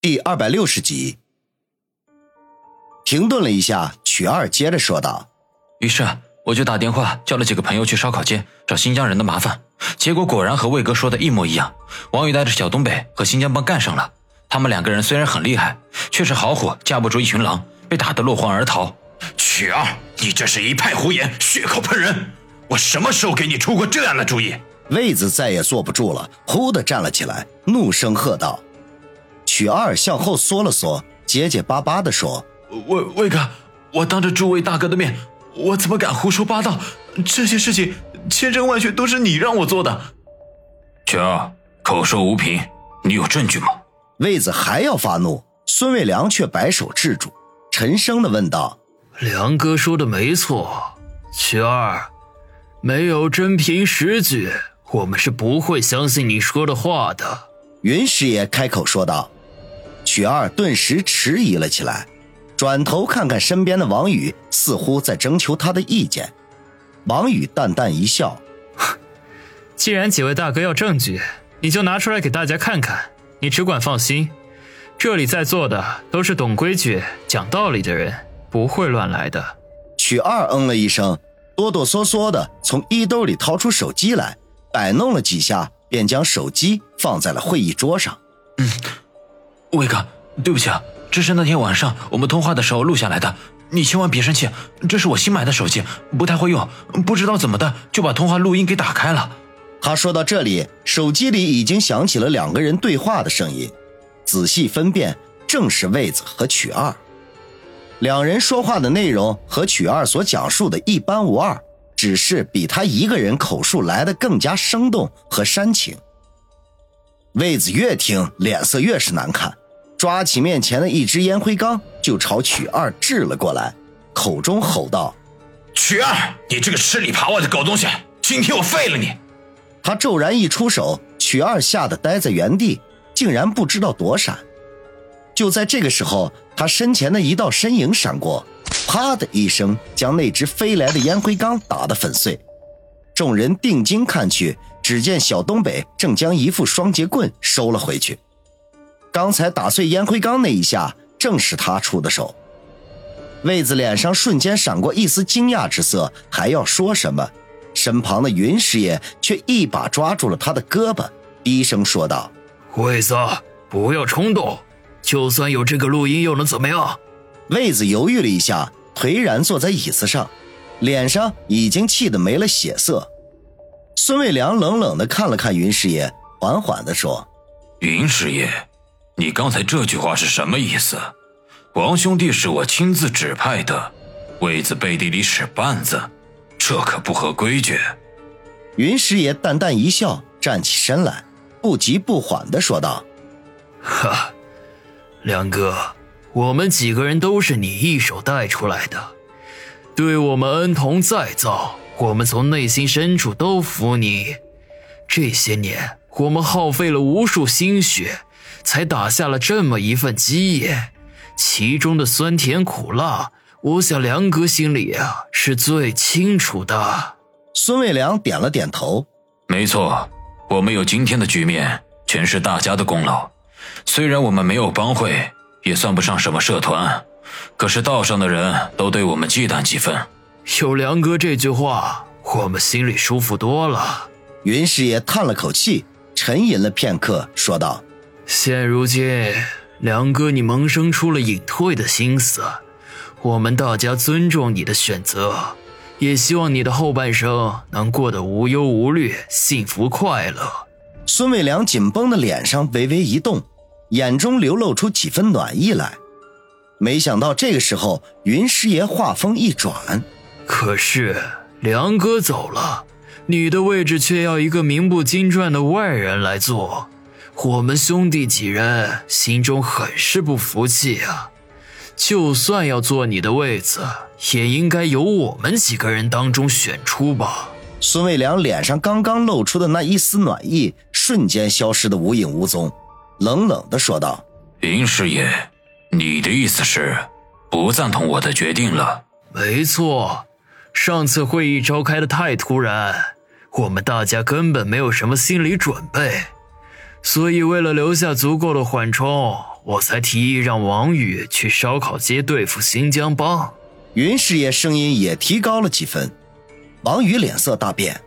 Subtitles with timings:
[0.00, 1.18] 第二百六十集，
[3.04, 5.28] 停顿了一下，曲二接着说道
[5.82, 6.06] ：“于是
[6.46, 9.60] 我就打电话叫了几个朋友去烧烤街找新疆人的麻烦，
[9.96, 11.74] 结果果然和魏哥说的一模一样。
[12.12, 14.12] 王宇带着小东北和新疆帮干上了。
[14.48, 15.76] 他们两个人虽然很厉害，
[16.12, 18.94] 却是好虎架不住一群狼，被打得落荒而逃。
[19.36, 19.84] 曲二，
[20.18, 22.14] 你这是一派胡言，血口喷人！
[22.68, 24.54] 我什么时候给你出过这样的主意？”
[24.90, 28.60] 魏子再也坐不住了，忽的站了起来，怒声喝道。
[29.48, 32.44] 曲二向后缩了缩，结结巴巴地说
[32.86, 33.48] ：“魏魏哥，
[33.94, 35.16] 我当着诸位大哥的面，
[35.54, 36.78] 我怎么敢胡说八道？
[37.24, 37.94] 这些事情
[38.28, 40.02] 千真万确都是你让我做的。”
[41.06, 41.50] 曲二
[41.82, 42.60] 口说无凭，
[43.02, 43.68] 你有证据吗？
[44.18, 47.32] 魏子还要发怒，孙卫良却摆手制住，
[47.72, 48.78] 沉声的问道
[49.18, 50.92] ：“梁哥说的没错，
[51.34, 52.10] 曲二，
[52.82, 54.52] 没有真凭实据，
[54.90, 57.48] 我们是不会相信你说的话的。”
[57.80, 59.30] 云师爷开口说道。
[60.08, 62.06] 曲二顿时迟疑了起来，
[62.56, 66.32] 转头看看身边的王宇，似乎在征求他的意见。
[67.04, 68.40] 王宇淡淡一笑
[69.76, 71.20] ：“既然几位大哥要证据，
[71.60, 73.10] 你就拿出来给大家看看。
[73.40, 74.30] 你只管放心，
[74.96, 78.14] 这里在座的都是懂规矩、讲道理的人，
[78.50, 79.58] 不会乱来的。”
[79.98, 81.18] 曲二嗯了一声，
[81.54, 84.38] 哆哆嗦嗦的从衣兜里掏出手机来，
[84.72, 88.18] 摆弄了几下，便将手机放在了会议桌上。
[88.56, 88.70] 嗯。
[89.72, 90.06] 魏哥，
[90.42, 93.34] 对不起啊，这是那天晚上我们通话的时候录下来的，
[93.70, 94.48] 你千万别生气。
[94.88, 95.82] 这是我新买的手机，
[96.16, 96.68] 不太会用，
[97.04, 99.36] 不知道怎么的就把通话录音给打开了。
[99.80, 103.70] 他说到这里，手机里已经响起了两个人对话的声音，
[104.24, 106.94] 仔细分辨，正是魏子和曲二。
[107.98, 111.60] 两人说话的内容和曲二所讲述的一般无二，
[111.94, 115.96] 只是比他一个人口述来的更加生动和煽情。
[117.32, 119.57] 魏子越听脸色越是难看，
[119.98, 123.74] 抓起面前的一只烟灰缸就朝曲二掷了过来，
[124.14, 125.12] 口中吼道
[125.74, 127.88] ：“曲二，你这个吃里扒外的狗东西，
[128.22, 129.12] 今天我废了你！”
[129.82, 132.80] 他骤然一出手，曲二吓得呆在原地，
[133.12, 134.38] 竟然不知道躲闪。
[135.34, 138.46] 就在这个时候，他身前的一道身影闪过，
[138.86, 142.38] 啪的一声将那只飞来的烟灰缸打得粉碎。
[143.16, 144.56] 众人定睛看去。
[144.80, 148.18] 只见小东北正将一副双节棍收了回去。
[149.18, 152.32] 刚才打碎烟灰缸那一下，正是他出的手。
[153.42, 157.28] 魏子脸上瞬间闪过一丝惊讶之色，还要说什么，
[157.74, 161.04] 身旁的云师爷却一把抓住了他的胳膊，
[161.42, 162.30] 低声说道
[162.78, 163.16] ：“魏子，
[163.68, 164.56] 不要冲动，
[165.02, 167.00] 就算有这个录音，又能怎么样？”
[167.50, 170.30] 魏子犹豫了一下，颓然坐在椅子上，
[170.78, 173.10] 脸上已经气得没了血色。
[173.96, 176.08] 孙卫良冷冷的看了看云师爷，
[176.40, 177.26] 缓缓的说
[177.82, 178.48] ：“云师爷，
[179.20, 180.96] 你刚才这句话是什么意思？
[181.72, 183.92] 王兄弟是我亲自指派的，
[184.40, 186.00] 魏子背地里使绊子，
[186.56, 187.80] 这可不合规矩。”
[188.78, 191.24] 云师爷淡淡一笑，站起身来，
[191.60, 193.04] 不急不缓的说道
[193.82, 194.30] ：“哈，
[195.22, 195.76] 梁哥，
[196.32, 199.08] 我们几个人都是你一手带出来的，
[199.96, 204.36] 对我们恩同再造。”我们从内心深处都服你。
[205.08, 208.20] 这些年，我们耗费了无数心血，
[208.62, 210.90] 才打下了这么一份基业，
[211.36, 213.32] 其中的酸甜苦辣，
[213.62, 217.16] 我想梁哥心里啊是最清楚的。
[217.54, 219.06] 孙卫良点了点头，
[219.48, 220.08] 没错，
[220.50, 223.30] 我们有今天的局面，全是大家的功劳。
[223.84, 225.30] 虽然我们没有帮会，
[225.64, 227.04] 也算不上什么社团，
[227.56, 229.96] 可是道上的人都对我们忌惮几分。
[230.60, 232.04] 有梁哥这句话，
[232.36, 234.08] 我们心里舒服多了。
[234.44, 237.82] 云师爷叹了口气，沉吟了片刻，说道
[238.28, 239.32] ：“现如今，
[239.80, 242.42] 梁哥你萌生出了隐退的心思，
[243.22, 245.56] 我们大家尊重你的选择，
[245.98, 250.42] 也希望你的后半生能过得无忧无虑、幸福快乐。”
[251.06, 253.42] 孙伟良紧绷的脸上微微一动，
[253.92, 255.94] 眼中流露出几分暖意来。
[256.78, 260.04] 没想到这个时候，云师爷话锋一转。
[260.46, 261.16] 可是
[261.60, 262.84] 梁哥走了，
[263.24, 266.90] 你的位置却要一个名不经传的外人来做，
[267.44, 271.30] 我们兄弟几人心中很是不服气啊！
[271.94, 273.86] 就算要坐你的位子，
[274.32, 277.50] 也应该由我们几个人当中选出吧。
[277.80, 282.72] 孙卫良脸上刚刚露出的那一丝暖意，瞬间消失的无影无踪，
[283.20, 284.24] 冷冷的说道
[284.58, 285.30] ：“林师爷，
[285.92, 286.98] 你的意思是
[287.52, 290.24] 不赞同我的决定了？”没错。
[290.72, 293.14] 上次会议召开的太突然，
[293.52, 296.24] 我们大家根本没有什么心理准备，
[297.02, 303.54] 所以为了留下足够的缓冲，我才提议让王宇去烧烤街对付新疆帮。
[303.94, 306.10] 云师爷声音也提高了几分。
[306.82, 308.00] 王宇脸色大变。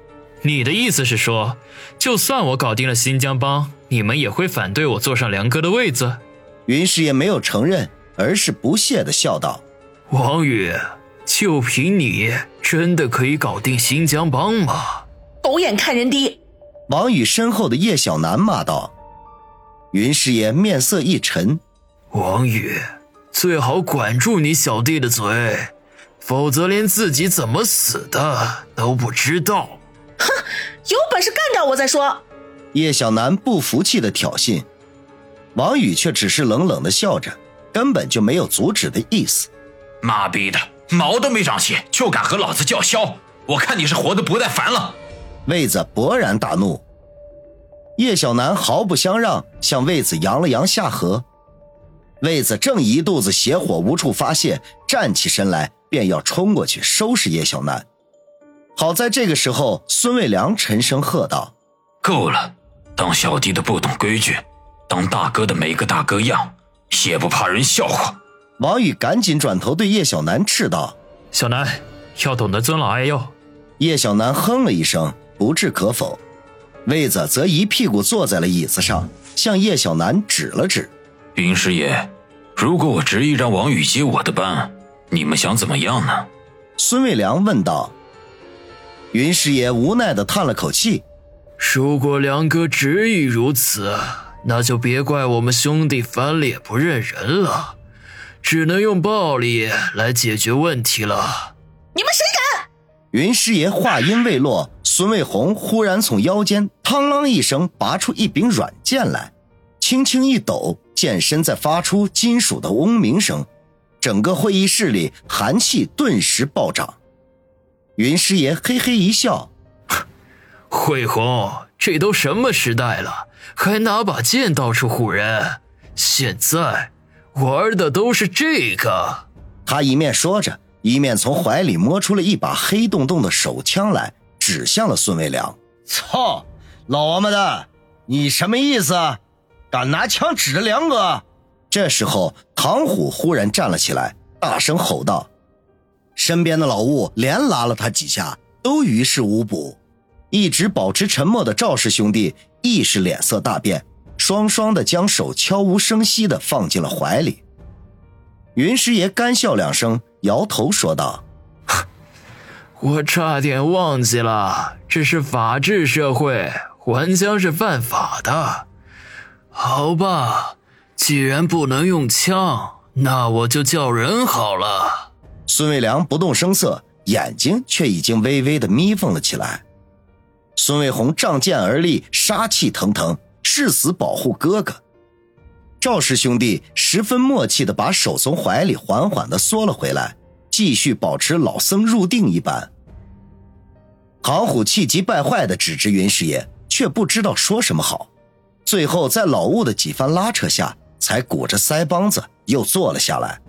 [0.43, 1.57] 你的意思是说，
[1.99, 6.17] 就算我搞定了新疆帮，你们也会反对我坐上梁哥的位子？
[6.65, 9.61] 云师爷没有承认，而是不屑的笑道
[10.09, 10.73] ：“王宇，
[11.25, 15.03] 就凭你，真的可以搞定新疆帮吗？
[15.43, 16.39] 狗眼看人低！”
[16.91, 18.91] 王宇身后的叶小楠骂道。
[19.93, 21.57] 云师爷面色一沉
[22.11, 22.81] ：“王宇，
[23.31, 25.69] 最好管住你小弟的嘴，
[26.19, 29.69] 否则连自己怎么死的都不知道。”
[30.19, 30.27] 哼，
[30.89, 32.21] 有本事干掉我再说。
[32.73, 34.61] 叶小楠不服气的挑衅，
[35.53, 37.31] 王宇却只是冷冷的笑着，
[37.71, 39.47] 根本就没有阻止的意思。
[40.01, 40.59] 妈逼的，
[40.89, 43.15] 毛都没长齐就敢和老子叫嚣！
[43.45, 44.93] 我看你是活得不耐烦了。
[45.45, 46.81] 魏子勃然大怒，
[47.97, 51.23] 叶小楠毫不相让，向卫子扬了扬下颌。
[52.21, 57.85] 卫子正一肚子邪火无处发泄，站起身来便要冲过去收拾叶小楠。
[58.77, 61.55] 好在这个时候，孙卫良沉声喝道
[62.01, 62.53] ：“够了！
[62.95, 64.37] 当小弟的不懂规矩，
[64.87, 66.53] 当大哥的没个大哥样，
[67.05, 68.21] 也不怕人笑话。”
[68.59, 70.95] 王宇赶紧转头对叶小楠斥道
[71.31, 71.67] ：“小楠，
[72.25, 73.19] 要懂得尊老爱幼。”
[73.79, 75.11] 叶小楠哼了一声，
[75.41, 76.19] 不置可否。
[76.85, 80.87] 魏子则一屁股坐在了椅子上，向叶小楠指了指
[81.33, 82.11] ：“云师爷，
[82.55, 84.71] 如果我执意让王宇接我的班，
[85.09, 86.27] 你们想怎么样呢？”
[86.77, 87.91] 孙卫良问道。
[89.13, 91.01] 云师爷无奈的叹了口气
[91.73, 93.97] ：“如果梁哥执意如此，
[94.45, 97.77] 那就别怪我们兄弟翻脸不认人了，
[98.43, 101.55] 只能用暴力来解决问题了。”
[101.97, 102.69] 你们谁敢？
[103.09, 104.69] 云师爷话音未落，
[105.01, 109.33] 孙卫红忽然从腰间“嘡啷”一声拔出一柄软剑来，
[109.79, 113.43] 轻轻一抖，剑身在发出金属的嗡鸣声，
[113.99, 116.93] 整个会议室里寒气顿时暴涨。
[117.95, 119.49] 云师爷嘿嘿一笑
[120.69, 125.61] ：“慧红，这都什么时代了，还拿把剑到处唬人？
[125.95, 126.91] 现在
[127.33, 129.25] 玩的都是这个。”
[129.65, 135.55] 他一面说着，一面从怀里摸出了一把黑洞洞的手枪来，指向了孙卫良
[135.85, 136.43] ：“操，
[136.87, 137.67] 老王八蛋，
[138.07, 138.95] 你什么意思？
[139.69, 141.21] 敢拿枪指着梁哥？”
[141.69, 145.29] 这时候，唐虎忽然站了起来，大声吼道。
[146.15, 149.77] 身边的老吴连拉了他几下，都于事无补。
[150.31, 152.33] 一直保持沉默的赵氏兄弟
[152.63, 153.85] 亦是脸色大变，
[154.17, 157.43] 双双的将手悄无声息的放进了怀里。
[158.55, 161.23] 云师爷干笑两声，摇头说道
[162.81, 168.65] ：“我差点忘记了，这是法治社会，还枪是犯法的。
[169.51, 170.55] 好吧，
[170.95, 175.11] 既然不能用枪，那我就叫人好了。”
[175.45, 179.63] 孙卫良不动声色，眼睛却已经微微的眯缝了起来。
[180.55, 184.73] 孙卫红仗剑而立，杀气腾腾，誓死保护哥哥。
[185.79, 190.15] 赵氏兄弟十分默契的把手从怀里缓缓的缩了回来，
[190.51, 192.71] 继续保持老僧入定一般。
[194.21, 198.09] 唐虎气急败坏的指着云师爷，却不知道说什么好。
[198.63, 203.41] 最后在老物的几番拉扯下，才鼓着腮帮子又坐了下来。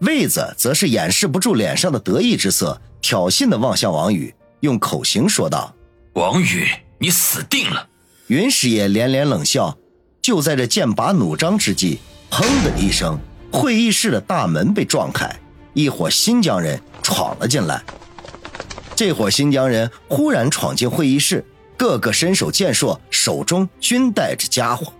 [0.00, 5.72] 魏子则是掩饰不住脸上的得意之色，挑衅的望向王宇，用口型说道
[6.14, 7.88] ：“王宇，你死定了！”
[8.26, 9.78] 云师爷连连冷笑。
[10.20, 13.16] 就在这剑拔弩张之际，砰的一声，
[13.52, 15.32] 会议室的大门被撞开，
[15.76, 17.82] 一伙新疆人闯了进来。
[18.94, 21.44] 这伙新疆人忽然闯进会议室，
[21.76, 24.90] 个个身手健硕，手中均带着家伙。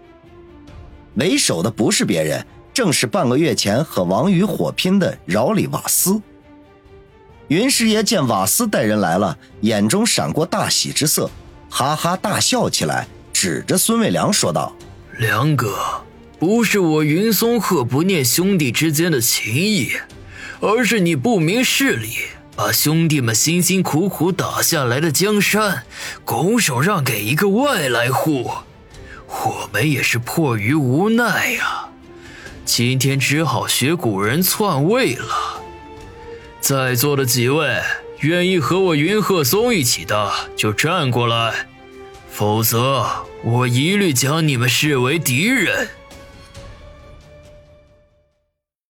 [1.14, 2.46] 为首的不是别人。
[2.74, 6.20] 正是半个月前和王宇火拼的饶里瓦斯。
[7.48, 11.30] 云师爷见瓦斯带人来了，眼中闪过大喜之色，
[11.70, 14.76] 哈哈大笑起来，指着孙卫良说道
[15.16, 15.74] ：“梁哥，
[16.38, 19.92] 不是我云松鹤不念兄弟之间的情谊，
[20.60, 22.16] 而是你不明事理，
[22.54, 25.84] 把兄弟们辛辛苦苦打下来的江山，
[26.24, 28.50] 拱手让给一个外来户，
[29.28, 31.88] 我们也是迫于无奈呀。”
[32.64, 35.62] 今天只好学古人篡位了。
[36.60, 37.80] 在座的几位
[38.20, 41.68] 愿意和我云鹤松一起的，就站过来，
[42.28, 43.06] 否则
[43.44, 45.88] 我一律将你们视为敌人。